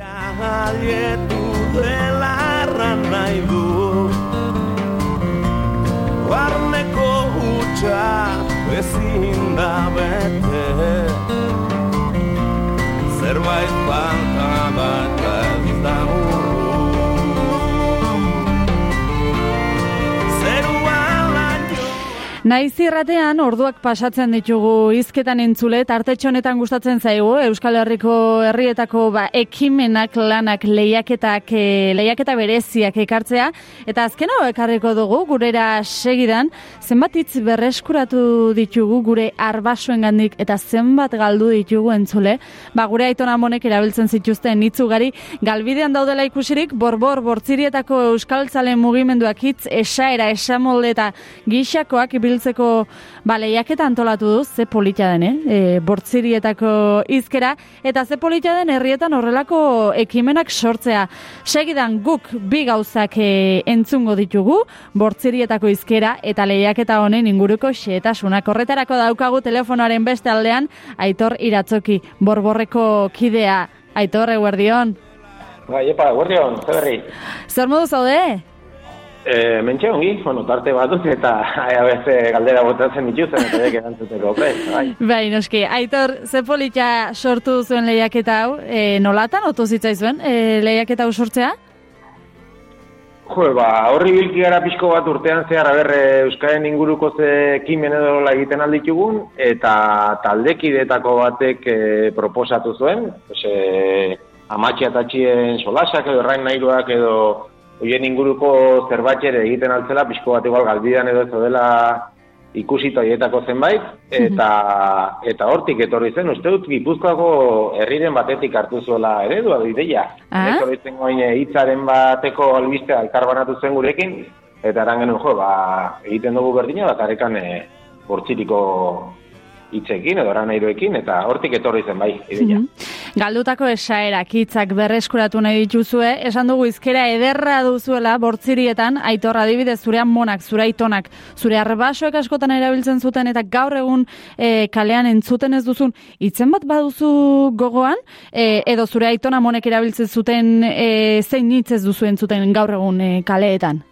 Alietu 0.00 1.44
dela 1.76 2.32
erran 2.62 3.02
nahi 3.12 3.40
du 3.50 3.64
Barneko 6.30 7.10
hutsa 7.34 8.00
ezin 8.78 9.56
da 9.58 9.72
bete 9.94 10.49
Naiz 22.50 22.72
irratean 22.82 23.38
orduak 23.44 23.76
pasatzen 23.78 24.32
ditugu 24.34 24.90
hizketan 24.96 25.38
entzule 25.38 25.84
tartetxo 25.86 26.32
honetan 26.32 26.58
gustatzen 26.58 26.98
zaigu 26.98 27.36
Euskal 27.44 27.76
Herriko 27.78 28.14
herrietako 28.42 29.04
ba, 29.14 29.28
ekimenak 29.38 30.16
lanak 30.18 30.64
lehiaketak 30.66 31.52
e, 31.54 31.60
lehiaketa 31.94 32.34
bereziak 32.34 32.98
ekartzea. 33.04 33.44
Eta 33.86 34.06
azken 34.08 34.32
hau 34.34 34.48
ekarriko 34.48 34.96
dugu 34.98 35.20
gurera 35.28 35.66
segidan 35.84 36.50
zenbat 36.82 37.20
hitz 37.20 37.38
berreskuratu 37.46 38.24
ditugu 38.58 38.98
gure 39.06 39.28
arbasoengandik 39.38 40.34
eta 40.42 40.58
zenbat 40.58 41.14
galdu 41.22 41.52
ditugu 41.54 41.94
entzule. 41.94 42.40
Ba 42.74 42.88
gure 42.90 43.06
aitona 43.12 43.38
monek 43.38 43.68
erabiltzen 43.70 44.10
zituzten 44.10 44.66
hitz 44.66 44.80
ugari. 44.82 45.12
Galbidean 45.38 45.94
daudela 45.94 46.26
ikusirik 46.26 46.74
borbor 46.74 47.22
bortzirietako 47.30 48.02
euskaltzalen 48.16 48.82
mugimenduak 48.82 49.46
hitz 49.46 49.70
esaera 49.70 50.32
esamolde 50.34 50.96
eta 50.96 51.10
gixakoak 51.46 52.18
biltzeko 52.40 52.86
ba, 53.24 53.36
lehiaketa 53.38 53.84
antolatu 53.86 54.26
du, 54.26 54.44
ze 54.44 54.66
polita 54.66 55.12
den, 55.12 55.22
eh? 55.22 55.36
E, 55.46 55.80
bortzirietako 55.80 57.04
izkera, 57.08 57.54
eta 57.84 58.04
ze 58.04 58.16
polita 58.16 58.54
den 58.56 58.70
herrietan 58.70 59.12
horrelako 59.12 59.92
ekimenak 59.94 60.50
sortzea. 60.50 61.08
Segidan 61.44 62.00
guk 62.02 62.30
bi 62.32 62.64
gauzak 62.64 63.16
e, 63.18 63.62
entzungo 63.66 64.16
ditugu, 64.16 64.62
bortzirietako 64.94 65.68
izkera, 65.68 66.16
eta 66.22 66.46
lehiaketa 66.46 67.00
honen 67.00 67.26
inguruko 67.26 67.72
xeetasunak. 67.72 68.48
Horretarako 68.48 68.96
daukagu 68.96 69.40
telefonoaren 69.40 70.04
beste 70.04 70.30
aldean, 70.30 70.68
aitor 70.96 71.36
iratzoki, 71.38 72.00
borborreko 72.20 73.10
kidea. 73.12 73.68
Aitor, 73.94 74.30
eguerdion. 74.30 74.94
Bai, 75.68 75.88
epa, 75.90 76.12
eguerdion, 76.14 76.60
zer 76.62 76.76
berri. 76.78 77.00
Zer 77.50 77.68
modu 77.68 77.90
zaude? 77.90 78.49
E, 79.24 79.60
mentxe 79.60 79.90
ongi, 79.92 80.14
bueno, 80.24 80.46
tarte 80.48 80.72
bat 80.72 80.88
dut 80.88 81.04
eta 81.12 81.34
aia 81.66 81.82
beste 81.84 82.14
galdera 82.32 82.62
botatzen 82.64 83.10
dituzen 83.10 83.42
eta 83.50 83.58
dek 83.60 83.74
erantzuteko, 83.82 84.32
bai. 84.38 84.84
Bai, 84.96 85.24
noski, 85.32 85.60
aitor, 85.68 86.14
ze 86.24 86.40
polita 86.46 86.86
sortu 87.12 87.58
zuen 87.62 87.84
lehiaketa 87.84 88.38
hau, 88.44 88.54
e, 88.64 88.98
nolatan, 89.04 89.44
otu 89.50 89.66
zitzaizuen, 89.66 90.22
e, 90.24 90.62
lehiaketa 90.64 91.04
hau 91.04 91.12
sortzea? 91.12 91.50
Jo, 93.30 93.50
ba, 93.54 93.68
horri 93.92 94.16
bilki 94.16 94.40
gara 94.42 94.62
pixko 94.64 94.88
bat 94.94 95.06
urtean 95.06 95.44
zehar, 95.50 95.68
aberre, 95.68 96.00
Euskaren 96.24 96.64
inguruko 96.66 97.12
ze 97.12 97.28
ekimen 97.60 97.92
edo 97.94 98.16
egiten 98.32 98.64
alditugun, 98.64 99.20
eta 99.36 99.74
taldekidetako 100.24 101.14
batek 101.20 101.68
e, 101.68 101.78
proposatu 102.16 102.72
zuen, 102.80 103.06
ose, 103.30 103.54
amatxia 104.50 104.90
tatxien 104.90 105.60
solasak 105.62 106.08
edo 106.10 106.24
errain 106.24 106.42
nahiruak 106.44 106.88
edo 106.90 107.14
hoien 107.80 108.04
inguruko 108.04 108.52
zerbait 108.88 109.24
ere 109.24 109.44
egiten 109.46 109.72
altzela, 109.72 110.06
pixko 110.08 110.36
bat 110.36 110.46
igual 110.46 110.66
galbidean 110.68 111.08
edo 111.08 111.24
ez 111.24 111.44
dela 111.46 111.66
ikusita 112.54 113.04
hietako 113.06 113.44
zenbait, 113.46 113.82
eta 114.10 114.48
eta 115.30 115.46
hortik 115.46 115.80
etorri 115.86 116.10
zen, 116.12 116.32
uste 116.32 116.50
dut 116.50 116.66
Gipuzkoako 116.68 117.28
herriren 117.78 118.14
batetik 118.14 118.56
hartu 118.58 118.80
zuela 118.82 119.20
eredua 119.24 119.60
ideia. 119.68 120.08
Ah? 120.30 120.56
Etorri 120.56 120.80
zen 120.82 120.98
goine 120.98 121.30
hitzaren 121.38 121.86
bateko 121.86 122.56
albistea 122.58 123.04
elkarbanatu 123.06 123.56
zen 123.60 123.76
gurekin, 123.78 124.16
eta 124.62 124.82
eran 124.82 125.04
genuen 125.04 125.22
jo, 125.22 125.36
ba, 125.38 125.52
egiten 126.04 126.34
dugu 126.34 126.52
berdina, 126.58 126.90
bat 126.90 127.06
arekan 127.06 127.38
e, 127.38 127.62
bortziriko 128.08 128.60
hitzekin 129.72 130.18
edo 130.22 130.32
ranairoekin 130.34 130.96
eta 131.00 131.20
hortik 131.28 131.54
etorri 131.58 131.82
zen 131.86 131.98
bai 131.98 132.10
ideia. 132.28 132.58
Mhm. 132.58 132.66
Galdutako 133.20 133.66
esaerak 133.66 134.34
hitzak 134.34 134.74
berreskuratu 134.78 135.40
nahi 135.40 135.64
dituzue, 135.64 136.12
esan 136.28 136.50
dugu 136.52 136.66
izkera 136.66 137.08
ederra 137.10 137.60
duzuela 137.66 138.16
bortzirietan, 138.22 139.00
aitor 139.10 139.36
adibidez 139.36 139.80
zure 139.80 140.04
monak, 140.04 140.42
zure 140.42 140.62
aitonak, 140.68 141.10
zure 141.36 141.58
arbasoek 141.58 142.14
askotan 142.14 142.54
erabiltzen 142.54 143.00
zuten 143.00 143.26
eta 143.26 143.42
gaur 143.42 143.76
egun 143.76 144.06
e, 144.38 144.68
kalean 144.72 145.06
entzuten 145.06 145.54
ez 145.54 145.64
duzun, 145.64 145.92
hitzen 146.20 146.50
bat 146.50 146.64
baduzu 146.64 147.52
gogoan, 147.58 147.98
e, 148.32 148.62
edo 148.66 148.86
zure 148.86 149.10
aitona 149.10 149.40
monek 149.40 149.66
erabiltzen 149.66 150.06
zuten 150.06 150.64
e, 150.64 151.22
zein 151.22 151.50
hitz 151.52 151.72
ez 151.72 151.84
duzu 151.84 152.06
entzuten 152.06 152.52
gaur 152.52 152.78
egun 152.78 153.00
e, 153.00 153.12
kaleetan? 153.26 153.82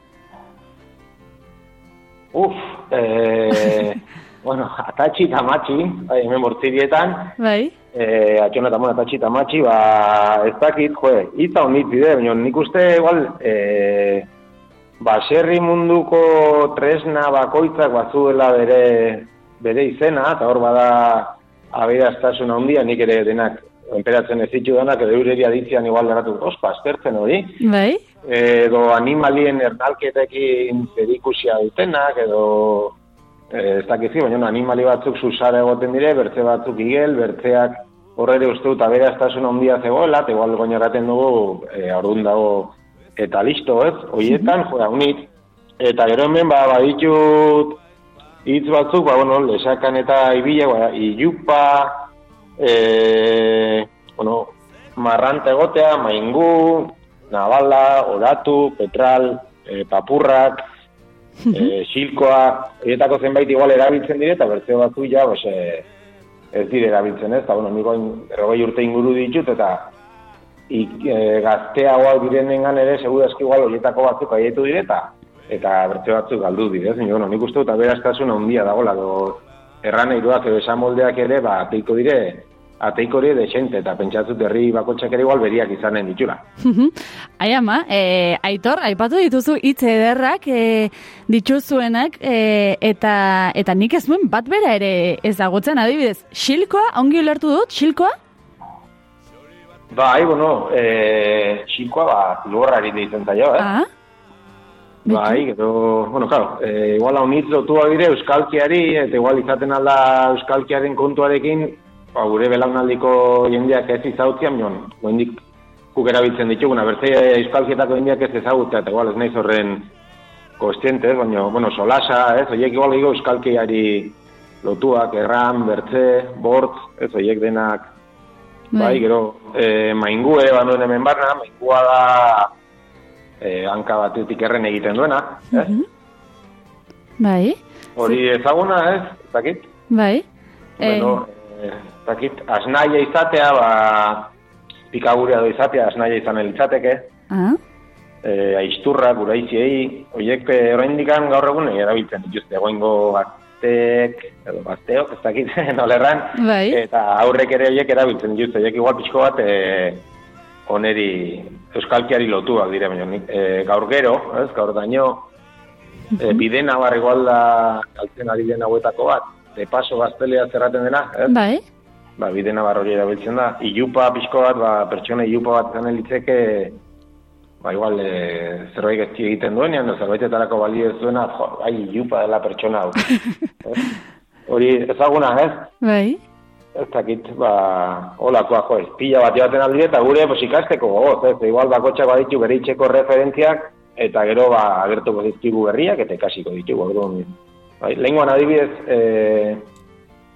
Uf, 2.33 2.53
eh, 2.91 3.95
bueno, 4.49 4.65
atatxi 4.81 5.27
eta 5.29 5.43
matxi, 5.45 5.77
bai, 6.09 6.23
hemen 6.25 6.41
bortzirietan, 6.41 7.15
Bai. 7.37 7.69
eh, 7.93 8.39
atxona 8.41 8.71
eta 8.73 8.81
atatxi 8.95 9.17
eta 9.21 9.29
matxi, 9.29 9.61
ba, 9.61 9.77
ez 10.49 10.55
dakit, 10.63 10.95
jo, 10.97 11.11
itza 11.37 11.67
honit 11.67 11.91
bide, 11.93 12.15
baina 12.17 12.35
nik 12.35 12.57
uste, 12.57 12.85
igual, 12.97 13.27
eh, 13.41 14.25
baserri 15.05 15.61
munduko 15.61 16.21
tresna 16.79 17.29
bakoitzak 17.31 17.93
batzuela 17.93 18.51
bere, 18.57 18.83
bere 19.61 19.85
izena, 19.93 20.33
eta 20.33 20.49
hor 20.49 20.63
bada 20.65 20.89
aberaztasun 21.73 22.51
handia, 22.51 22.85
nik 22.89 23.05
ere 23.05 23.25
denak 23.29 23.61
enperatzen 23.97 24.41
ez 24.45 24.51
ditu 24.53 24.77
denak, 24.77 25.03
edo 25.05 25.13
eureri 25.17 25.45
aditzean 25.45 25.87
igual 25.89 26.09
eratu, 26.09 26.39
ospa, 26.41 26.73
aztertzen 26.73 27.17
hori, 27.21 27.43
Bai. 27.61 27.99
edo 28.29 28.89
animalien 28.97 29.61
ernalketekin 29.61 30.87
zerikusia 30.97 31.61
dutenak, 31.63 32.17
edo 32.25 32.43
ez 33.51 33.87
dakizi, 33.89 34.21
baina 34.21 34.47
animali 34.49 34.85
batzuk 34.85 35.17
susara 35.17 35.63
egoten 35.65 35.93
dire, 35.93 36.13
bertze 36.15 36.43
batzuk 36.45 36.81
igel, 36.81 37.17
bertzeak 37.17 37.77
horre 38.19 38.47
uste 38.51 38.67
dut 38.67 38.83
aberaztasun 38.83 39.47
handia 39.47 39.79
zegoela, 39.81 40.21
eta 40.25 40.33
igual 40.33 40.57
goñoraten 40.57 41.07
dugu, 41.07 41.65
e, 41.73 41.93
orduan 41.95 42.25
dago, 42.27 42.75
eta 43.17 43.43
listo, 43.47 43.79
ez? 43.87 43.95
Hoietan, 44.13 44.67
joa, 44.71 44.89
unit, 44.91 45.23
eta 45.79 46.07
gero 46.11 46.27
hemen, 46.27 46.49
ba, 46.51 46.65
baditut 46.73 47.77
hitz 48.45 48.67
batzuk, 48.69 49.07
ba, 49.07 49.17
bueno, 49.17 49.39
lesakan 49.47 50.01
eta 50.03 50.35
ibila, 50.35 50.67
ba, 50.67 50.91
ilupa, 50.99 51.65
e, 52.59 53.87
bueno, 54.17 54.49
marranta 54.97 55.55
egotea, 55.55 55.97
maingu, 56.03 56.91
nabala, 57.31 58.03
oratu, 58.11 58.75
petral, 58.77 59.31
e, 59.65 59.85
papurrak, 59.87 60.65
e, 61.47 61.85
xilkoa, 61.93 62.41
horietako 62.83 63.19
zenbait 63.21 63.51
igual 63.51 63.71
erabiltzen 63.75 64.19
dire, 64.19 64.35
eta 64.37 64.49
bertze 64.51 64.77
batzu 64.79 65.07
ja, 65.11 65.27
bos, 65.27 65.41
e, 65.45 65.83
ez 66.53 66.67
dire 66.71 66.89
erabiltzen 66.89 67.35
ez, 67.35 67.45
eta 67.45 67.55
bueno, 67.55 67.71
niko 67.75 67.95
berrogei 68.31 68.65
urte 68.65 68.83
inguru 68.83 69.15
ditut, 69.17 69.53
eta 69.55 69.71
ik, 70.69 70.99
e, 71.05 71.19
gazteagoak 71.45 72.25
direnengan 72.27 72.79
ere, 72.79 72.99
segura 73.03 73.29
eski 73.29 73.47
igual 73.47 73.69
horietako 73.69 74.09
batzuk 74.11 74.35
aietu 74.39 74.67
dire, 74.69 74.85
eta 74.87 75.03
eta 75.49 75.75
bertze 75.89 76.13
batzuk 76.13 76.43
galdu 76.43 76.69
dire, 76.75 76.91
ez? 76.93 76.99
Bueno, 76.99 77.29
nik 77.29 77.43
uste 77.43 77.63
dut 77.63 77.71
aberaztasun 77.73 78.31
handia 78.31 78.67
dagoela, 78.69 78.93
do, 78.95 79.39
erraneiruak 79.83 80.47
edo 80.47 80.59
esamoldeak 80.61 81.19
ere, 81.25 81.41
ba, 81.41 81.61
ateiko 81.65 81.97
dire, 81.97 82.19
ateiko 82.79 83.19
hori 83.19 83.33
desente, 83.35 83.81
eta 83.83 83.95
pentsatzut 83.99 84.41
herri 84.47 84.69
bakotxak 84.75 85.13
ere 85.13 85.25
igual 85.25 85.41
beriak 85.43 85.71
izanen 85.75 86.07
ditula. 86.13 86.37
Ai 87.43 87.53
ama, 87.55 87.81
e, 87.91 88.37
aitor, 88.43 88.83
aipatu 88.87 89.19
dituzu 89.25 89.59
hitz 89.63 89.83
ederrak 89.83 90.47
e, 90.47 90.63
dituzuenak, 91.29 92.21
e, 92.21 92.77
eta, 92.93 93.17
eta 93.59 93.75
nik 93.75 93.99
ez 93.99 94.07
nuen 94.09 94.29
bat 94.31 94.49
bera 94.49 94.77
ere 94.79 95.19
ezagutzen 95.27 95.79
adibidez. 95.79 96.23
Xilkoa, 96.33 96.95
ongi 97.03 97.23
ulertu 97.23 97.51
dut, 97.53 97.75
xilkoa? 97.75 98.15
Bai, 99.99 100.25
bueno, 100.25 100.69
e, 100.77 101.65
xilkoa, 101.75 102.05
ba, 102.09 102.51
lurrari 102.53 102.93
deitzen 102.95 103.25
zaio, 103.25 103.55
eh? 103.57 103.63
Ah, 103.63 103.87
Bai, 105.09 105.47
gero, 105.47 106.07
bueno, 106.11 106.29
claro, 106.29 106.59
e, 106.61 106.97
igual 106.97 107.17
hau 107.17 107.27
nitz 107.27 107.47
lotua 107.49 107.87
dire 107.89 108.11
euskalkiari, 108.11 108.81
eta 109.07 109.17
igual 109.17 109.39
izaten 109.41 109.73
alda 109.73 109.95
euskalkiaren 110.35 110.95
kontuarekin, 110.99 111.63
ba, 112.15 112.25
gure 112.25 112.49
belaunaldiko 112.49 113.11
jendeak 113.53 113.91
ez 113.91 114.01
izautzian, 114.13 114.57
mion, 114.57 114.79
goendik 115.03 115.37
guk 115.95 116.09
erabiltzen 116.13 116.49
dituguna, 116.53 116.85
bertze 116.87 117.11
euskalkietako 117.41 117.97
jendeak 117.99 118.23
ez 118.29 118.35
ezagutzea, 118.43 118.81
eta 118.85 118.91
igual 118.93 119.11
ez 119.13 119.17
naiz 119.19 119.35
horren 119.37 119.77
kostiente, 120.59 121.13
baina, 121.15 121.43
bueno, 121.55 121.71
solasa, 121.75 122.37
ez, 122.41 122.49
oiek 122.55 122.73
igual 122.73 122.95
ego 122.97 123.13
euskalkiari 123.15 123.83
lotuak, 124.65 125.15
erran, 125.15 125.65
bertze, 125.67 126.05
bortz, 126.43 126.75
ez, 127.01 127.13
oiek 127.15 127.41
denak, 127.43 127.85
bai, 128.71 128.81
Bai. 128.81 129.01
gero, 129.01 129.21
e, 129.55 129.95
maingue, 129.95 130.49
banuen 130.53 130.83
hemen 130.83 131.05
barna, 131.05 131.35
maingua 131.39 131.79
da, 131.87 132.01
e, 133.41 133.67
hanka 133.71 133.97
batetik 134.03 134.43
erren 134.43 134.67
egiten 134.67 134.97
duena? 134.99 135.23
Mhm. 135.53 135.83
bai, 137.19 137.55
Hori 137.99 138.29
ezaguna, 138.31 138.77
ez? 138.95 139.03
Dakit? 139.33 139.65
bai. 139.89 140.25
Eh, 140.79 141.01
Bueno, 141.01 141.27
eh, 141.63 141.73
ez 142.09 142.15
dakit, 142.15 142.41
asnaia 142.49 143.01
izatea, 143.05 143.49
ba, 143.53 144.31
pikagurea 144.93 145.43
do 145.45 145.51
izatea, 145.53 145.89
esnaia 145.93 146.17
izan 146.17 146.39
elitzateke, 146.41 147.01
Ah, 147.29 147.53
e, 148.25 148.55
aizturrak, 148.57 149.19
uraiziei, 149.21 150.07
horiek 150.17 150.49
e, 150.49 150.57
oraindikan 150.73 151.29
gaur 151.29 151.45
egun 151.51 151.69
erabiltzen 151.75 152.25
dituzte, 152.25 152.57
egoingo 152.57 153.13
gazteek, 153.13 154.25
edo 154.49 154.63
gazteok, 154.65 155.13
ez 155.13 155.21
dakit, 155.27 155.53
nolerran, 155.77 156.25
bai. 156.49 156.73
eta 156.87 157.05
aurrek 157.19 157.53
ere 157.59 157.69
horiek 157.69 157.93
erabiltzen 157.93 158.33
dituzte, 158.33 158.63
horiek 158.63 158.81
igual 158.81 158.97
pixko 158.97 159.27
bat, 159.27 159.45
e, 159.45 159.93
oneri 160.73 161.11
euskalkiari 161.77 162.33
lotuak 162.33 162.73
dire, 162.73 162.89
baina 162.89 163.21
e, 163.29 163.65
gaur 163.69 163.91
gero, 163.93 164.17
ez, 164.41 164.49
gaur 164.57 164.73
daño, 164.73 165.09
e, 166.17 166.33
bide 166.33 166.65
nabar 166.65 166.97
igual 166.97 167.27
da, 167.29 167.41
galtzen 168.01 168.33
ari 168.33 168.49
den 168.49 168.65
hauetako 168.65 169.13
bat, 169.13 169.35
de 169.55 169.67
paso 169.69 170.01
gaztelea 170.01 170.49
zerraten 170.49 170.89
dena, 170.89 171.11
ez? 171.13 171.35
Bai. 171.37 171.59
Ba, 172.19 172.31
bide 172.35 172.53
nabar 172.53 172.81
hori 172.81 172.93
erabiltzen 172.97 173.39
da. 173.39 173.53
Ilupa 173.65 174.11
pixko 174.17 174.43
bat, 174.45 174.59
ba, 174.59 174.75
pertsona 174.91 175.25
ilupa 175.25 175.57
bat 175.61 175.73
zan 175.79 175.89
elitzeke, 175.93 176.39
ba, 177.63 177.73
igual, 177.73 177.99
e, 178.03 178.13
zerbait 178.75 179.05
gazti 179.05 179.29
egiten 179.31 179.59
duenean, 179.59 179.89
edo 179.89 179.99
zerbaitetarako 180.03 180.61
balio 180.65 180.93
ez 180.93 180.99
duena, 181.03 181.29
jo, 181.39 181.51
bai, 181.63 181.75
ilupa 181.87 182.25
dela 182.27 182.43
pertsona 182.45 182.87
hau. 182.87 182.95
Ez? 183.69 183.83
hori 184.49 184.71
ezaguna, 184.89 185.35
ez? 185.43 185.51
Bai. 185.85 186.19
Ez 186.79 186.87
dakit, 186.93 187.27
ba, 187.37 187.51
holakoa, 188.23 188.63
jo, 188.69 188.79
ez, 188.81 188.87
pila 189.01 189.25
bat 189.27 189.37
joaten 189.37 189.65
aldi 189.65 189.85
eta 189.85 190.01
gure, 190.05 190.25
pues, 190.31 190.41
ikasteko 190.47 190.89
gogoz, 190.95 191.19
ez, 191.33 191.37
igual 191.49 191.69
bakotxak 191.73 192.09
baditu 192.09 192.41
bere 192.41 192.57
itxeko 192.61 192.89
referentziak, 192.93 193.67
eta 193.99 194.25
gero, 194.31 194.49
ba, 194.55 194.63
agertuko 194.85 195.27
dizkigu 195.27 195.67
berriak, 195.69 196.01
eta 196.05 196.17
ikasiko 196.17 196.55
ditugu, 196.55 196.87
orduan. 196.89 197.25
Bai, 197.83 197.93
lehenguan 197.99 198.31
adibidez, 198.33 198.71
e, 198.87 199.57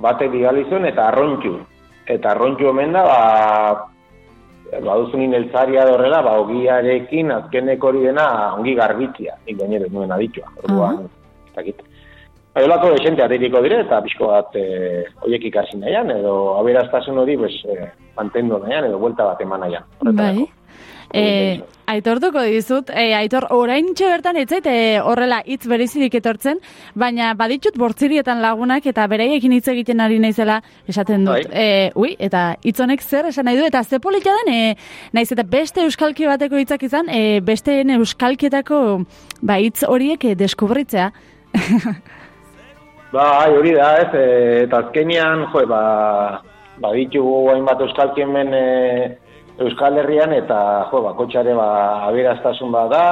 batek 0.02 0.34
bigali 0.34 0.66
zuen, 0.68 0.86
eta 0.90 1.08
arrontxu. 1.08 1.56
Eta 2.10 2.32
arrontxu 2.32 2.68
omen 2.70 2.92
da, 2.96 3.02
ba, 3.06 3.88
baduzunin 4.80 5.34
eltzaria 5.36 5.84
da 5.86 5.94
horrela, 5.94 6.22
ba, 6.24 6.38
ogiarekin 6.42 7.30
azkeneko 7.30 7.92
hori 7.92 8.06
dena 8.08 8.26
ongi 8.56 8.74
garbitzia, 8.78 9.36
nik 9.46 9.58
gainera 9.60 9.90
nuen 9.92 10.12
aditua. 10.12 10.50
Orduan, 10.64 11.04
ez 11.48 11.56
dakit. 11.56 11.82
Bai, 12.52 12.64
holako 12.66 12.90
desente 12.96 13.22
atiriko 13.24 13.62
dire, 13.64 13.80
eta 13.86 14.00
pixko 14.04 14.28
bat 14.28 14.56
e, 14.60 15.04
oiek 15.24 15.46
ikasi 15.48 15.78
nahian, 15.80 16.10
edo 16.12 16.58
aberaztasun 16.58 17.22
hori 17.22 17.36
pues, 17.40 17.54
e, 17.64 17.86
mantendu 18.18 18.58
nahian, 18.60 18.90
edo 18.90 18.98
buelta 19.00 19.30
bat 19.30 19.40
eman 19.40 19.64
nahian. 19.64 19.86
Bai. 20.10 20.34
E, 21.12 21.60
aitortuko 21.92 22.40
dizut, 22.46 22.90
e, 22.90 23.12
aitor, 23.14 23.46
orain 23.52 23.90
bertan 23.98 24.38
etzait 24.40 24.66
e, 24.66 25.00
horrela 25.00 25.42
hitz 25.44 25.66
berezirik 25.68 26.14
etortzen, 26.14 26.60
baina 26.94 27.34
baditut 27.34 27.76
bortzirietan 27.78 28.40
lagunak 28.40 28.86
eta 28.86 29.06
beraiekin 29.06 29.52
hitz 29.52 29.68
egiten 29.68 30.00
ari 30.00 30.18
naizela 30.18 30.60
esaten 30.88 31.26
dut. 31.26 31.50
Bai. 31.50 31.64
E, 31.64 31.90
ui, 31.94 32.14
eta 32.18 32.56
hitz 32.64 32.78
honek 32.80 33.02
zer 33.02 33.28
esan 33.28 33.44
nahi 33.44 33.60
du, 33.60 33.66
eta 33.68 33.82
ze 33.84 34.00
polita 34.00 34.32
den, 34.40 34.54
e, 34.54 34.74
naiz 35.12 35.30
eta 35.32 35.44
beste 35.44 35.84
euskalki 35.84 36.26
bateko 36.26 36.56
hitzak 36.56 36.82
izan, 36.88 37.10
e, 37.12 37.40
besteen 37.44 37.92
euskalkietako 37.98 38.80
ba, 39.42 39.60
hitz 39.60 39.84
horiek 39.88 40.24
e, 40.24 40.34
deskubritzea. 40.34 41.10
Ba, 43.12 43.26
ai, 43.42 43.50
hori 43.52 43.74
da, 43.76 43.90
ez, 44.00 44.12
e, 44.16 44.28
eta 44.62 44.78
azkenian, 44.86 45.42
jo, 45.52 45.66
ba, 45.68 45.82
ba 46.80 46.92
ditugu 46.96 47.50
hainbat 47.52 47.82
euskalkien 47.84 48.32
men 48.32 48.54
e, 48.56 48.62
Euskal 49.60 49.98
Herrian, 49.98 50.32
eta, 50.32 50.88
jo, 50.90 51.02
ba, 51.04 51.12
kotxare, 51.18 51.52
ba, 51.54 51.66
aberaztasun 52.08 52.72
bat 52.72 52.88
da, 52.92 53.06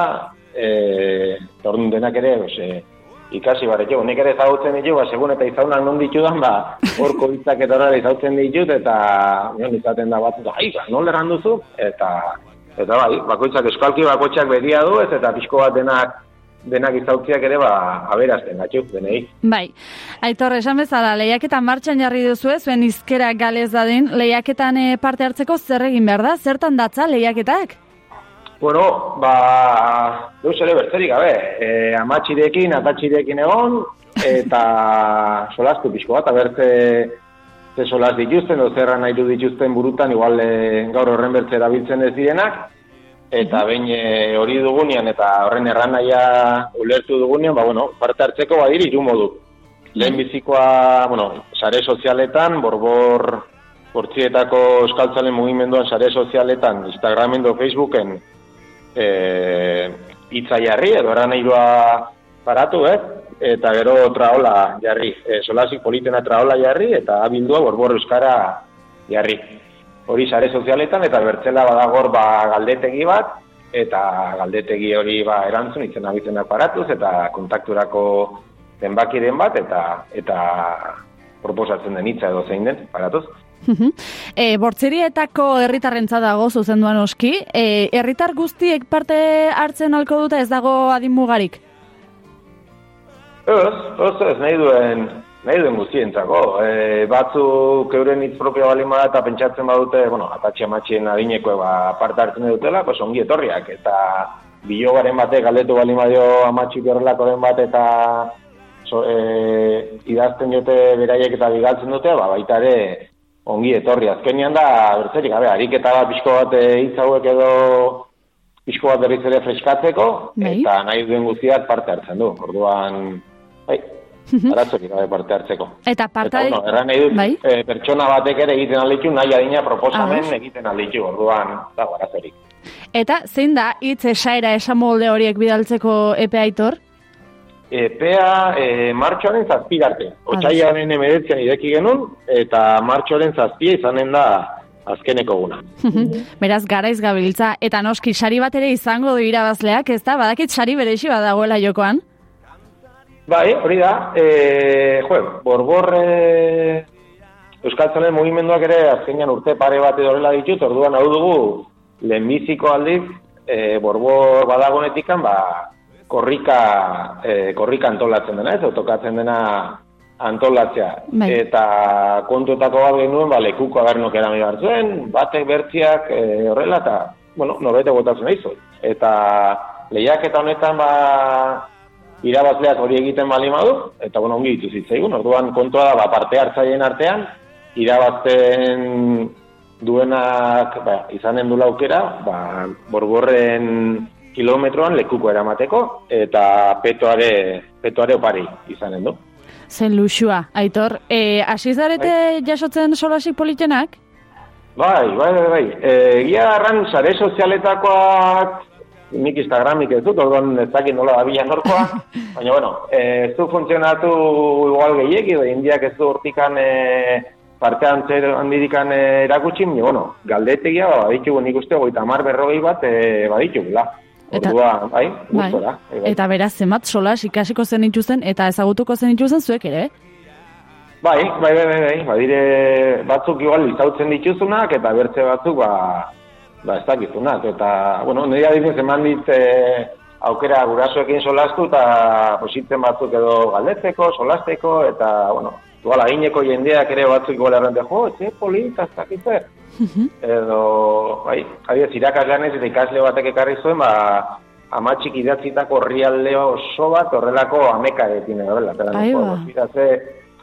e, 0.55 1.37
orduan 1.63 1.91
denak 1.93 2.17
ere, 2.17 2.37
pues, 2.41 2.55
e, 2.57 2.81
ikasi 3.37 3.69
bare, 3.69 3.85
jo, 3.89 4.01
nik 4.03 4.19
ere 4.19 4.33
ezagutzen 4.33 4.73
ditu, 4.79 4.95
ba, 4.97 5.05
segun 5.11 5.35
eta 5.35 5.45
izaunak 5.45 5.85
non 5.85 6.01
ditudan, 6.01 6.41
ba, 6.41 6.79
horko 7.03 7.29
hitzak 7.35 7.61
eta 7.61 7.77
horrela 7.77 7.99
ezagutzen 8.01 8.39
ditut, 8.39 8.73
eta, 8.73 8.95
nion, 9.59 9.77
izaten 9.77 10.09
da 10.09 10.19
bat, 10.23 10.41
ai, 10.55 10.71
ba, 10.73 10.87
non 10.89 11.05
lerran 11.05 11.29
duzu, 11.29 11.59
eta, 11.77 12.09
eta 12.75 12.89
bai, 12.89 13.21
bakoitzak, 13.29 13.69
euskalki 13.69 14.07
bakoitzak 14.09 14.49
beria 14.49 14.81
du, 14.87 14.97
eta 15.05 15.35
pixko 15.37 15.61
bat 15.61 15.77
denak, 15.77 16.17
denak 16.65 16.95
izautziak 17.01 17.43
ere, 17.43 17.57
ba, 17.61 17.71
aberazten, 18.13 18.59
gatxuk, 18.61 18.89
denei. 18.93 19.21
Bai, 19.41 19.67
aitor, 20.21 20.55
esan 20.57 20.81
bezala, 20.81 21.15
lehiaketan 21.19 21.65
martxan 21.65 22.01
jarri 22.01 22.23
duzu 22.27 22.53
zuen 22.59 22.83
izkera 22.83 23.31
galez 23.33 23.71
dadin, 23.71 24.09
lehiaketan 24.17 24.77
e, 24.77 24.97
parte 25.01 25.25
hartzeko 25.25 25.57
zer 25.57 25.87
egin 25.89 26.05
behar 26.05 26.23
da? 26.23 26.35
Zertan 26.37 26.77
datza 26.77 27.07
lehiaketak? 27.07 27.77
Bueno, 28.61 29.17
ba, 29.17 30.31
deus 30.43 30.59
ere 30.61 30.75
bertzerik 30.77 31.09
gabe, 31.09 31.33
e, 31.59 31.69
amatxirekin, 31.97 32.75
atatxirekin 32.77 33.39
egon, 33.41 33.81
eta 34.21 34.61
solastu 35.55 35.89
pixko 35.91 36.19
bat, 36.19 36.29
abertze 36.29 36.67
ze 37.75 37.85
solas 37.85 38.15
dituzten, 38.17 38.59
o 38.59 38.69
zerra 38.75 38.97
nahi 38.99 39.15
du 39.17 39.25
dituzten 39.27 39.73
burutan, 39.73 40.11
igual 40.11 40.39
e, 40.43 40.51
gaur 40.93 41.09
horren 41.09 41.33
bertze 41.33 41.55
erabiltzen 41.57 42.03
ez 42.03 42.13
direnak, 42.13 42.67
eta 43.31 43.63
behin 43.63 43.87
e, 43.87 44.35
hori 44.35 44.59
dugunean, 44.59 45.07
eta 45.07 45.29
horren 45.47 45.69
erranaia 45.71 46.23
ulertu 46.75 47.17
dugunean, 47.21 47.55
ba, 47.55 47.63
bueno, 47.63 47.91
parte 47.99 48.27
hartzeko 48.27 48.59
badiri 48.59 48.89
hiru 48.89 49.05
modu. 49.07 49.29
Lehen 49.95 50.17
bizikoa, 50.19 51.07
bueno, 51.07 51.45
sare 51.55 51.79
sozialetan, 51.83 52.59
borbor 52.61 53.25
bortzietako 53.91 54.59
euskaltzalen 54.85 55.33
mugimenduan 55.35 55.87
sare 55.87 56.11
sozialetan, 56.11 56.85
Instagramen 56.91 57.43
do 57.43 57.55
Facebooken, 57.59 58.13
e, 58.95 59.07
hitza 60.31 60.59
jarri, 60.63 60.93
edo 60.99 61.11
eran 61.11 61.35
paratu, 62.43 62.85
eh? 62.85 62.99
eta 63.41 63.73
gero 63.73 63.95
traola 64.13 64.77
jarri, 64.83 65.15
e, 65.25 65.41
solasik 65.41 65.81
politena 65.81 66.21
traola 66.21 66.55
jarri, 66.59 66.93
eta 66.93 67.23
abildua 67.23 67.59
borbor 67.59 67.95
euskara 67.95 68.61
jarri. 69.09 69.39
Hori 70.07 70.27
sare 70.29 70.49
sozialetan, 70.51 71.03
eta 71.05 71.21
bertzela 71.23 71.65
badagor 71.67 72.09
ba, 72.11 72.25
galdetegi 72.55 73.05
bat, 73.05 73.37
eta 73.71 74.01
galdetegi 74.39 74.95
hori 74.97 75.21
ba, 75.23 75.43
erantzun 75.47 75.85
itzen 75.85 76.07
abizenak 76.09 76.49
paratuz, 76.49 76.87
eta 76.89 77.29
kontakturako 77.35 78.03
zenbakiren 78.81 79.37
bat, 79.37 79.55
eta 79.61 79.83
eta 80.17 80.41
proposatzen 81.41 81.95
den 81.97 82.09
hitza 82.11 82.29
edo 82.29 82.43
zein 82.47 82.67
den, 82.67 82.85
paratuz. 82.91 83.25
e, 84.35 84.57
bortzerietako 84.57 85.47
herritarrentza 85.61 86.19
dago 86.23 86.49
zuzenduan 86.49 86.97
oski. 87.01 87.33
E, 87.53 87.89
herritar 87.93 88.33
guztiek 88.37 88.85
parte 88.89 89.17
hartzen 89.55 89.93
alko 89.93 90.23
dute 90.25 90.41
ez 90.41 90.49
dago 90.49 90.73
adin 90.93 91.13
mugarik? 91.13 91.59
Ez, 93.45 93.75
ez, 94.07 94.15
ez, 94.29 94.37
nahi 94.39 94.57
duen, 94.57 95.07
nahi 95.43 95.61
duen 95.61 95.77
guztientzako. 95.79 96.41
E, 96.61 97.05
batzuk 97.09 97.93
euren 97.97 98.21
hitz 98.25 98.35
propio 98.37 98.67
balima 98.69 99.01
eta 99.07 99.23
pentsatzen 99.25 99.67
badute, 99.67 100.03
bueno, 100.09 100.29
atatxe 100.37 100.67
amatxien 100.67 101.07
adineko 101.09 101.57
ba, 101.57 101.71
parte 101.99 102.21
hartzen 102.21 102.49
dutela, 102.49 102.83
pues 102.85 103.01
ongi 103.01 103.23
etorriak. 103.23 103.69
Eta 103.73 103.95
bilogaren 104.69 105.17
batek 105.17 105.47
galdetu 105.47 105.77
balima 105.79 106.05
dio 106.11 106.25
amatxik 106.45 106.85
horrelakoren 106.85 107.41
bat 107.41 107.61
eta 107.63 107.85
so, 108.85 109.01
e, 109.07 109.97
idazten 110.11 110.53
jote 110.53 110.77
beraiek 110.99 111.33
eta 111.39 111.49
bigaltzen 111.55 111.97
dute, 111.97 112.13
ba, 112.19 112.29
baita 112.35 112.59
ere 112.61 113.09
ongi 113.49 113.73
etorri. 113.79 114.11
Azkenian 114.11 114.53
da, 114.53 114.67
bertzerik, 115.01 115.33
gabe, 115.33 115.49
ariketa 115.49 115.95
bat 115.97 116.11
pixko 116.11 116.37
bat 116.37 116.53
e, 116.59 116.65
hitz 116.83 116.99
hauek 117.01 117.25
edo 117.33 117.49
pixko 118.67 118.91
bat 118.91 119.01
berriz 119.01 119.23
ere 119.25 119.41
freskatzeko, 119.41 120.07
Bai. 120.37 120.59
eta 120.59 120.77
nahi 120.85 121.07
duen 121.07 121.25
guztiak 121.25 121.65
parte 121.65 121.95
hartzen 121.95 122.21
du. 122.21 122.29
Orduan, 122.45 123.17
bai, 123.65 123.79
arazorik 124.51 124.89
gabe 124.91 125.07
parte 125.07 125.33
hartzeko. 125.33 125.67
Eta 125.85 126.07
parte 126.07 126.37
Eta, 126.37 126.49
bueno, 126.49 126.63
erran 126.67 126.87
nahi 126.87 126.99
dut, 127.01 127.15
Bai. 127.15 127.37
e, 127.43 127.63
pertsona 127.63 128.07
batek 128.07 128.39
ere 128.45 128.53
egiten 128.53 128.79
alditu, 128.79 129.11
nahi 129.11 129.33
adina 129.33 129.63
proposamen 129.65 130.23
Ah. 130.31 130.35
egiten 130.35 130.67
alditu, 130.67 131.03
orduan, 131.03 131.57
dago 131.77 131.95
arazorik. 131.95 132.33
Eta 132.93 133.21
zein 133.25 133.55
da 133.55 133.73
hitz 133.81 134.05
esaera 134.05 134.53
esamolde 134.55 135.09
horiek 135.09 135.37
bidaltzeko 135.37 136.15
epe 136.17 136.37
aitor? 136.39 136.77
Epea 137.71 138.55
e, 138.59 138.91
martxoaren 138.93 139.45
zazpirarte. 139.47 140.09
Otsaiaren 140.25 140.91
emeretzean 140.91 141.39
ideki 141.39 141.71
genuen, 141.77 142.01
eta 142.27 142.81
martxoaren 142.83 143.31
zazpia 143.33 143.77
izanen 143.77 144.11
da 144.11 144.25
azkeneko 144.91 145.35
guna. 145.39 145.61
Beraz, 146.41 146.65
garaiz 146.67 146.99
gabiltza, 146.99 147.53
eta 147.61 147.81
noski 147.81 148.13
sari 148.13 148.39
bat 148.43 148.55
ere 148.59 148.71
izango 148.75 149.13
du 149.15 149.23
irabazleak, 149.23 149.89
ez 149.89 150.01
da? 150.03 150.17
Badakit 150.19 150.51
sari 150.51 150.75
beresi 150.75 151.07
badagoela 151.07 151.59
jokoan? 151.63 152.01
Bai, 153.27 153.53
hori 153.53 153.77
da, 153.77 154.11
e, 154.17 155.01
jo, 155.05 155.19
borbor 155.45 155.93
e, 155.93 156.85
Euskaltzalen 157.61 158.15
mugimenduak 158.15 158.63
ere 158.65 158.79
azkenean 158.95 159.29
urte 159.29 159.53
pare 159.59 159.77
bat 159.79 159.99
edo 160.01 160.09
horrela 160.09 160.31
ditut, 160.33 160.63
orduan 160.65 160.97
hau 160.97 161.05
dugu 161.13 161.35
lehenbiziko 162.01 162.71
aldiz, 162.73 163.03
e, 163.45 163.77
borbor 163.83 164.47
badagonetikan, 164.49 165.21
ba, 165.21 165.35
korrika, 166.09 166.57
e, 167.23 167.53
korrika 167.53 167.91
antolatzen 167.93 168.41
dena, 168.41 168.57
ez, 168.57 168.73
tokatzen 168.73 169.21
dena 169.21 169.37
antolatzea. 170.17 170.89
Bai. 171.13 171.29
Eta 171.43 171.63
kontuetako 172.27 172.81
bat 172.87 172.97
genuen, 173.03 173.29
ba, 173.29 173.39
lekuko 173.45 173.83
agernok 173.83 174.17
erami 174.17 174.41
behar 174.41 174.57
zuen, 174.59 174.93
batek 175.13 175.45
bertziak 175.47 176.09
e, 176.09 176.23
horrela, 176.49 176.81
eta, 176.81 176.97
bueno, 177.37 177.59
norbete 177.61 177.93
botatzen 177.93 178.25
nahi. 178.25 178.57
Eta 178.81 179.11
lehiak 179.93 180.25
eta 180.25 180.41
honetan, 180.41 180.81
ba, 180.81 180.91
irabazleak 182.23 182.79
hori 182.79 182.99
egiten 183.01 183.29
bali 183.29 183.49
madu, 183.49 183.75
eta 183.99 184.19
bueno, 184.19 184.37
ongi 184.37 184.55
ditu 184.55 184.71
zitzaigun, 184.71 185.13
orduan 185.17 185.51
kontua 185.53 185.89
da, 185.89 185.95
ba, 185.97 186.09
parte 186.13 186.39
hartzaileen 186.39 186.83
artean, 186.85 187.25
irabazten 187.75 189.29
duenak 189.81 190.77
ba, 190.85 190.97
izanen 191.13 191.49
du 191.49 191.57
aukera, 191.63 192.01
ba, 192.25 192.67
borborren 192.91 194.07
kilometroan 194.35 194.95
lekuko 194.95 195.31
eramateko, 195.31 195.81
eta 196.09 196.43
petoare, 196.83 197.33
petoare 197.81 198.15
opari 198.15 198.45
izanen 198.69 199.09
du. 199.09 199.15
Zen 199.71 199.95
luxua, 199.95 200.49
aitor. 200.53 200.99
E, 201.09 201.41
Asizarete 201.41 202.07
Bai. 202.11 202.43
jasotzen 202.45 202.95
solasik 202.95 203.35
politenak? 203.35 203.95
Bai, 204.75 205.07
bai, 205.15 205.31
bai, 205.33 205.47
bai. 205.49 205.63
E, 205.81 205.93
Egia 206.21 206.49
arran, 206.55 206.85
sare 206.91 207.13
sozialetakoak, 207.17 208.70
nik 209.11 209.37
Instagramik 209.37 209.91
ez 209.91 210.01
dut, 210.03 210.17
orduan 210.19 210.57
ez 210.59 210.69
dakit 210.71 210.95
nola 210.95 211.17
da 211.19 211.23
bilan 211.27 211.47
norkoa, 211.51 211.83
baina, 212.35 212.51
bueno, 212.51 212.71
ez 212.91 213.35
du 213.37 213.47
funtzionatu 213.51 214.11
igual 214.71 214.97
gehiegi, 215.01 215.35
da 215.35 215.45
indiak 215.49 215.83
ez 215.83 215.93
du 215.97 216.07
hortikan 216.09 216.57
e, 216.57 216.67
parte 217.61 217.85
antzer 217.87 218.25
handidikan 218.35 218.91
e, 218.91 219.01
erakutsi, 219.25 219.65
baina, 219.65 219.81
bueno, 219.83 220.05
galdetegia, 220.25 220.87
ba, 220.87 221.01
baditugu 221.07 221.41
nik 221.41 221.59
uste, 221.63 221.75
goita 221.75 222.05
mar 222.05 222.23
berrogei 222.23 222.59
bat, 222.63 222.83
e, 222.83 223.27
baditugula. 223.29 223.87
Eta- 224.31 224.49
Orduan, 224.49 224.87
bai, 224.93 225.07
Bai. 225.29 225.51
gustora. 225.51 225.77
bai, 225.89 225.99
bai. 225.99 226.11
Eta 226.13 226.27
beraz, 226.31 226.53
zenbat 226.55 226.85
solas 226.87 227.19
ikasiko 227.27 227.65
zen 227.65 227.81
dituzten 227.83 228.21
eta 228.23 228.47
ezagutuko 228.47 228.95
zen 228.95 229.09
dituzten 229.11 229.41
zuek 229.43 229.65
ere? 229.67 229.89
Bai, 231.03 231.17
bai, 231.41 231.51
bai, 231.53 231.65
bai, 231.65 231.79
bai, 231.81 231.97
badire 232.05 232.39
batzuk 233.09 233.41
igual 233.41 233.67
izautzen 233.73 234.09
dituzunak 234.13 234.71
eta 234.77 234.91
bertze 234.93 235.23
batzuk 235.25 235.57
ba, 235.57 235.69
ba 236.63 236.77
ez 236.77 236.85
dakizunak. 236.85 237.45
Eta, 237.45 238.01
bueno, 238.05 238.25
nire 238.27 238.47
adibidez 238.47 238.77
eman 238.79 239.03
dit 239.03 239.29
e, 239.29 239.41
aukera 240.29 240.63
gurasoekin 240.69 241.21
solastu 241.21 241.65
eta 241.69 242.37
positzen 242.41 242.81
batzuk 242.81 243.13
edo 243.13 243.35
galdetzeko, 243.55 244.11
solasteko 244.17 244.75
eta, 244.91 245.09
bueno, 245.33 245.55
igual 245.81 246.05
agineko 246.05 246.43
jendeak 246.45 246.91
ere 246.93 247.07
batzuk 247.09 247.35
igual 247.35 247.57
errante, 247.57 247.85
jo, 247.89 248.05
etxe 248.11 248.31
polita, 248.39 248.85
ez 248.85 248.95
dakitze. 248.99 249.41
edo, 250.35 250.61
bai, 251.25 251.41
adibidez, 251.67 251.95
irakaslean 251.97 252.45
ez 252.45 252.53
eta 252.57 252.69
ikasle 252.69 253.01
batek 253.07 253.31
ekarri 253.31 253.57
zuen, 253.63 253.79
ba, 253.81 254.37
amatxik 254.77 255.15
idatzitako 255.19 255.81
herrialde 255.81 256.35
oso 256.37 256.91
bat 256.93 257.13
horrelako 257.17 257.63
amekarekin 257.71 258.43
edo, 258.45 258.59
bela, 258.59 258.75
eta 258.77 258.91
ba. 258.91 259.87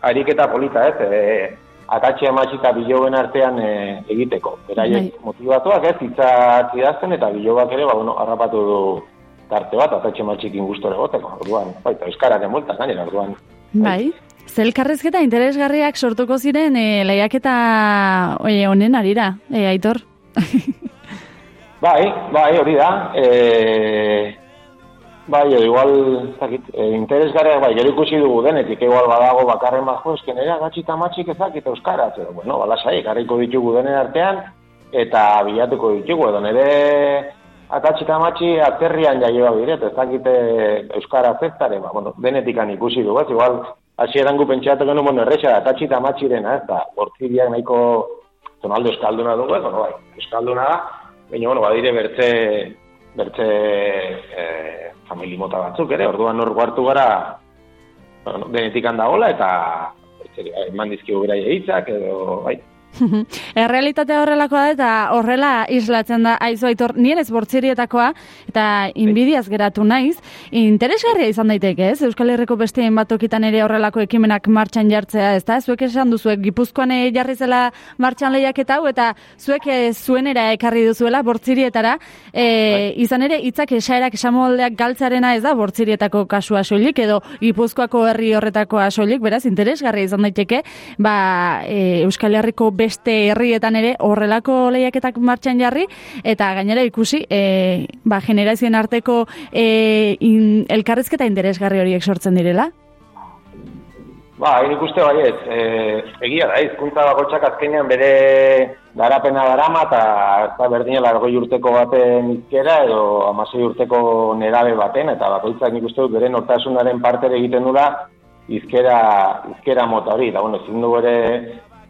Ariketa 0.09 0.47
polita, 0.47 0.85
ez? 0.89 0.95
E, 1.03 1.68
akatxe 1.97 2.29
amatxi 2.29 2.59
eta 2.59 2.73
biloben 2.77 3.17
artean 3.17 3.59
e, 3.63 3.71
egiteko. 4.13 4.57
Beraiek 4.69 5.11
Bai. 5.11 5.25
motivatuak, 5.25 5.87
ez? 5.91 5.97
Hitzak 6.05 6.75
idazten 6.77 7.15
eta 7.17 7.31
bilobak 7.35 7.73
ere, 7.73 7.87
ba, 7.89 7.97
bueno, 7.97 8.17
harrapatu 8.21 8.65
du 8.71 8.81
tarte 9.49 9.79
bat, 9.81 9.95
akatxe 9.99 10.25
amatxikin 10.25 10.67
gustore 10.69 10.99
goteko. 10.99 11.39
Orduan, 11.43 11.73
baita, 11.85 12.09
euskarak 12.11 12.45
emulta, 12.45 12.77
gainera, 12.79 13.07
orduan. 13.09 13.37
Bai. 13.73 14.11
Zelkarrezketa 14.49 15.21
interesgarriak 15.25 15.97
sortuko 15.97 16.39
ziren 16.39 16.77
e, 16.77 17.05
lehiaketa 17.09 17.55
honen 18.41 18.95
arira, 18.97 19.35
e, 19.53 19.67
aitor? 19.69 20.05
Bai, 21.79 22.09
bai, 22.35 22.57
hori 22.59 22.75
da. 22.75 22.89
E, 23.15 24.35
bai, 25.29 25.53
igual, 25.63 25.91
ez 26.33 26.39
dakit, 26.41 26.69
e, 26.73 26.85
interesgarriak, 26.97 27.61
bai, 27.63 27.75
gero 27.77 27.93
ikusi 27.93 28.17
dugu 28.17 28.43
denetik, 28.43 28.81
igual 28.83 29.07
badago 29.11 29.45
bakarren 29.47 29.85
bajo, 29.85 30.15
esken 30.17 30.37
nera 30.41 30.57
gatxita 30.63 30.97
matxik 30.97 31.29
ezakit 31.29 31.67
euskaraz, 31.67 32.15
edo, 32.17 32.33
bueno, 32.33 32.59
balasai, 32.63 33.03
garriko 33.05 33.37
ditugu 33.39 33.75
denen 33.77 33.99
artean, 34.01 34.41
eta 34.93 35.43
bilatuko 35.45 35.93
ditugu, 35.99 36.31
edo 36.31 36.41
nire 36.41 36.65
atatxita 37.69 38.19
matxi 38.19 38.55
atzerrian 38.65 39.21
jaioa 39.21 39.53
biret, 39.59 39.85
ez 39.85 39.93
dakite 39.95 40.35
euskara 40.97 41.37
zestare, 41.41 41.79
ba, 41.85 41.93
bueno, 41.93 42.15
denetikan 42.17 42.73
ikusi 42.73 43.05
dugu, 43.05 43.21
ez, 43.21 43.31
igual, 43.31 43.61
hasieran 44.01 44.41
gu 44.41 44.49
pentsatu 44.49 44.89
genuen, 44.89 45.13
bueno, 45.13 45.27
erresa, 45.29 45.59
atatxita 45.61 46.01
matxirena, 46.01 46.57
ez 46.57 46.67
da, 46.67 46.83
bortziriak 46.97 47.53
nahiko 47.53 47.79
tonaldo 48.63 48.97
euskalduna 48.97 49.37
dugu, 49.37 49.61
ez, 49.61 49.63
bueno, 49.63 49.85
bai, 49.85 49.95
euskalduna 50.17 50.69
da, 50.73 50.85
baina, 51.31 51.49
bueno, 51.53 51.69
badire 51.69 51.93
bertze, 51.93 52.29
bertze 53.19 53.49
e, 54.39 54.47
famili 55.11 55.39
mota 55.41 55.61
batzuk 55.67 55.93
ere, 55.97 56.07
orduan 56.07 56.41
hor 56.41 56.55
hartu 56.63 56.85
gara 56.87 57.09
denetik 58.53 58.87
handagola 58.87 59.31
eta 59.35 59.51
etxeri, 60.25 60.53
eman 60.69 60.93
dizkigu 60.95 61.25
bera 61.25 61.37
hitzak 61.39 61.91
edo, 61.95 62.43
bai, 62.45 62.59
Errealitatea 63.65 64.23
horrelakoa 64.23 64.65
da 64.69 64.73
eta 64.73 64.91
horrela 65.15 65.53
islatzen 65.73 66.27
da 66.27 66.37
aizu 66.43 66.69
aitor 66.69 66.95
nien 66.97 67.19
ez 67.19 67.29
bortzirietakoa 67.33 68.09
eta 68.49 68.65
inbidiaz 68.99 69.47
geratu 69.49 69.85
naiz. 69.85 70.17
Interesgarria 70.51 71.29
izan 71.31 71.53
daiteke 71.53 71.91
ez? 71.93 72.03
Euskal 72.07 72.31
Herriko 72.35 72.57
beste 72.61 72.83
hainbat 72.85 73.11
tokitan 73.13 73.45
ere 73.49 73.63
horrelako 73.65 74.03
ekimenak 74.05 74.49
martxan 74.49 74.91
jartzea, 74.91 75.35
ez 75.39 75.45
da? 75.49 75.61
Zuek 75.61 75.83
esan 75.89 76.11
duzuek 76.13 76.41
Gipuzkoan 76.45 76.93
jarri 77.15 77.37
zela 77.37 77.69
martxan 77.99 78.33
lehiaketa 78.33 78.79
hau 78.79 78.89
eta 78.89 79.13
zuek 79.39 79.67
eh, 79.67 79.93
zuenera 79.93 80.49
ekarri 80.55 80.85
duzuela 80.87 81.23
bortzirietara. 81.23 81.97
E, 82.33 82.95
izan 83.05 83.23
ere 83.27 83.41
hitzak 83.45 83.73
esaerak 83.79 84.15
esamoldeak 84.19 84.77
galtzarena 84.79 85.35
ez 85.37 85.43
da 85.45 85.55
bortzirietako 85.59 86.27
kasua 86.31 86.65
soilik 86.65 86.99
edo 87.05 87.21
Gipuzkoako 87.41 88.07
herri 88.09 88.33
horretakoa 88.37 88.91
soilik, 88.91 89.21
beraz 89.23 89.45
interesgarria 89.49 90.09
izan 90.09 90.25
daiteke, 90.27 90.63
ba 90.99 91.63
e, 91.67 92.03
Euskal 92.07 92.35
Herriko 92.39 92.71
beste 92.71 92.88
herrietan 92.97 93.77
ere 93.77 93.95
horrelako 93.99 94.71
lehiaketak 94.71 95.19
martxan 95.19 95.61
jarri 95.61 95.87
eta 96.25 96.55
gainera 96.55 96.83
ikusi 96.83 97.25
e, 97.29 97.87
ba, 98.05 98.21
generazioen 98.21 98.75
arteko 98.75 99.27
e, 99.53 100.17
in, 100.21 100.67
elkarrezketa 100.69 101.27
interesgarri 101.27 101.81
horiek 101.81 102.03
sortzen 102.03 102.35
direla. 102.35 102.71
Ba, 104.39 104.53
nik 104.63 104.83
uste 104.87 105.03
baiet, 105.03 105.39
e, 105.51 105.63
egia 106.29 106.47
da, 106.47 106.61
hizkuntza 106.63 107.03
bakoitzak 107.09 107.43
azkenean 107.49 107.89
bere 107.91 108.11
garapena 108.95 109.49
darama 109.51 109.83
eta 109.89 110.03
ez 110.45 110.53
da 110.61 110.69
berdinela 110.71 111.11
goi 111.19 111.33
urteko 111.41 111.73
baten 111.75 112.31
izkera 112.37 112.77
edo 112.85 113.01
amasei 113.33 113.65
urteko 113.67 113.99
nerabe 114.39 114.77
baten, 114.79 115.11
eta 115.11 115.33
bakoitzak 115.35 115.75
nik 115.75 115.89
uste 115.91 116.05
dut 116.05 116.15
bere 116.15 116.31
nortasunaren 116.31 117.03
parte 117.03 117.33
egiten 117.35 117.67
dula 117.67 117.89
izkera, 118.49 118.99
izkera 119.57 119.87
mota 119.91 120.15
hori, 120.15 120.31
da, 120.31 120.41
bueno, 120.41 120.63
ezin 120.63 120.87
du 120.87 120.93
bere 120.95 121.17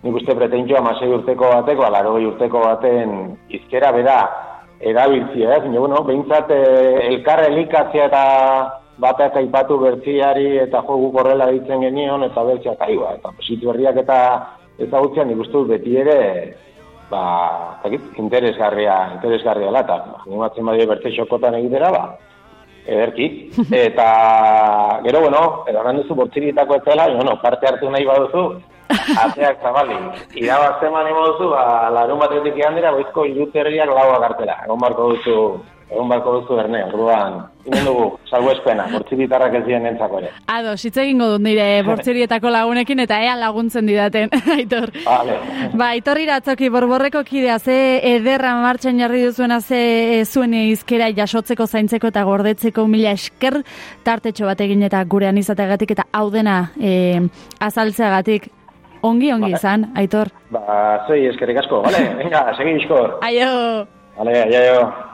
nik 0.02 0.14
uste 0.20 0.34
pretentio 0.34 0.78
amasei 0.78 1.10
urteko 1.10 1.50
bateko, 1.54 1.86
alarogei 1.86 2.26
urteko 2.28 2.62
baten 2.64 3.16
izkera 3.48 3.90
bera 3.92 4.18
erabiltzia, 4.80 5.56
ez? 5.56 5.62
Baina, 5.64 5.80
bueno, 5.80 6.02
behintzat 6.06 6.52
eh, 6.54 7.08
elkar 7.08 7.42
elikatzea 7.48 8.06
eta 8.06 8.22
batak 9.02 9.36
aipatu 9.40 9.78
bertziari 9.82 10.58
eta 10.62 10.82
jogu 10.86 11.10
horrela 11.18 11.50
ditzen 11.50 11.82
genion 11.82 12.22
eta 12.26 12.44
bertziak 12.46 12.80
aiba. 12.86 13.16
Eta 13.18 13.34
positu 13.34 13.72
berriak 13.72 13.98
eta 14.04 14.20
ezagutzea 14.78 15.26
nik 15.26 15.42
uste 15.42 15.56
dut 15.58 15.74
beti 15.74 15.98
ere 15.98 16.18
ba, 17.10 17.78
zakit, 17.82 18.04
interesgarria, 18.20 18.96
interesgarria 19.16 19.72
da, 19.72 19.82
eta 19.82 20.24
animatzen 20.26 20.66
badio 20.68 20.88
bertze 20.90 21.14
xokotan 21.16 21.56
egitera, 21.58 21.90
ba, 21.94 22.02
ederki. 22.86 23.28
Eta, 23.88 24.08
gero, 25.06 25.22
bueno, 25.24 25.42
eran 25.68 26.02
duzu 26.02 26.16
bortzirietako 26.18 26.78
ez 26.78 26.84
dela, 26.84 27.08
bueno, 27.14 27.38
parte 27.42 27.68
hartu 27.68 27.90
nahi 27.90 28.06
baduzu, 28.08 28.44
ateak 29.16 29.62
zabali. 29.62 29.96
Irabazten 30.34 30.92
mani 30.92 31.14
moduzu, 31.16 31.50
ba, 31.54 31.90
larun 31.94 32.20
batetik 32.20 32.56
egan 32.58 32.78
dira, 32.78 32.92
boizko 32.92 33.26
iruterriak 33.28 33.88
laua 33.88 34.20
gartera. 34.26 34.60
Egon 34.66 34.80
barko 34.82 35.10
duzu, 35.14 35.36
egon 35.88 36.08
barko 36.10 36.34
duzu 36.38 36.58
erne, 36.60 36.82
orduan, 36.90 37.38
inen 37.64 37.86
dugu, 37.86 38.08
salgo 38.28 38.50
espena, 38.52 38.84
bortziritarrak 38.92 39.54
ez 39.60 39.62
dien 39.64 39.86
entzako 39.88 40.20
ere. 40.20 40.32
Ado, 40.52 40.74
hitz 40.76 40.96
egingo 41.00 41.30
dut 41.32 41.44
nire 41.44 41.66
bortzirietako 41.88 42.52
lagunekin 42.52 43.00
eta 43.04 43.20
ea 43.24 43.36
laguntzen 43.40 43.88
didaten, 43.88 44.32
Aitor. 44.56 44.92
Vale. 45.06 45.38
Ba, 45.72 45.90
Aitor 45.94 46.20
iratzoki 46.20 46.68
borborreko 46.74 47.22
kidea, 47.28 47.58
ze 47.58 47.78
ederra 48.12 48.54
martxan 48.60 49.00
jarri 49.00 49.24
duzuena 49.24 49.60
ze 49.60 49.80
e, 50.18 50.20
zuen 50.26 50.54
izkera 50.58 51.08
jasotzeko, 51.16 51.66
zaintzeko 51.66 52.12
eta 52.12 52.26
gordetzeko 52.28 52.86
mila 52.86 53.16
esker 53.16 53.62
tartetxo 54.04 54.48
bat 54.48 54.60
egin 54.60 54.84
eta 54.88 55.02
gurean 55.08 55.40
izateagatik 55.40 55.96
eta 55.96 56.08
hau 56.12 56.28
dena 56.34 56.60
e, 56.76 56.92
azaltzeagatik 57.64 58.52
ongi 59.02 59.32
ongi 59.32 59.42
Vale. 59.52 59.56
izan, 59.56 59.86
Aitor. 59.96 60.28
Ba, 60.50 61.04
zoi, 61.06 61.26
eskerrik 61.26 61.58
asko, 61.58 61.82
vale? 61.82 62.14
Venga, 62.22 62.46
segi 62.56 62.76
iskor. 62.82 63.18
Aio! 63.22 63.86
Vale, 64.18 64.42
aio. 64.42 64.80
Ez 64.80 65.07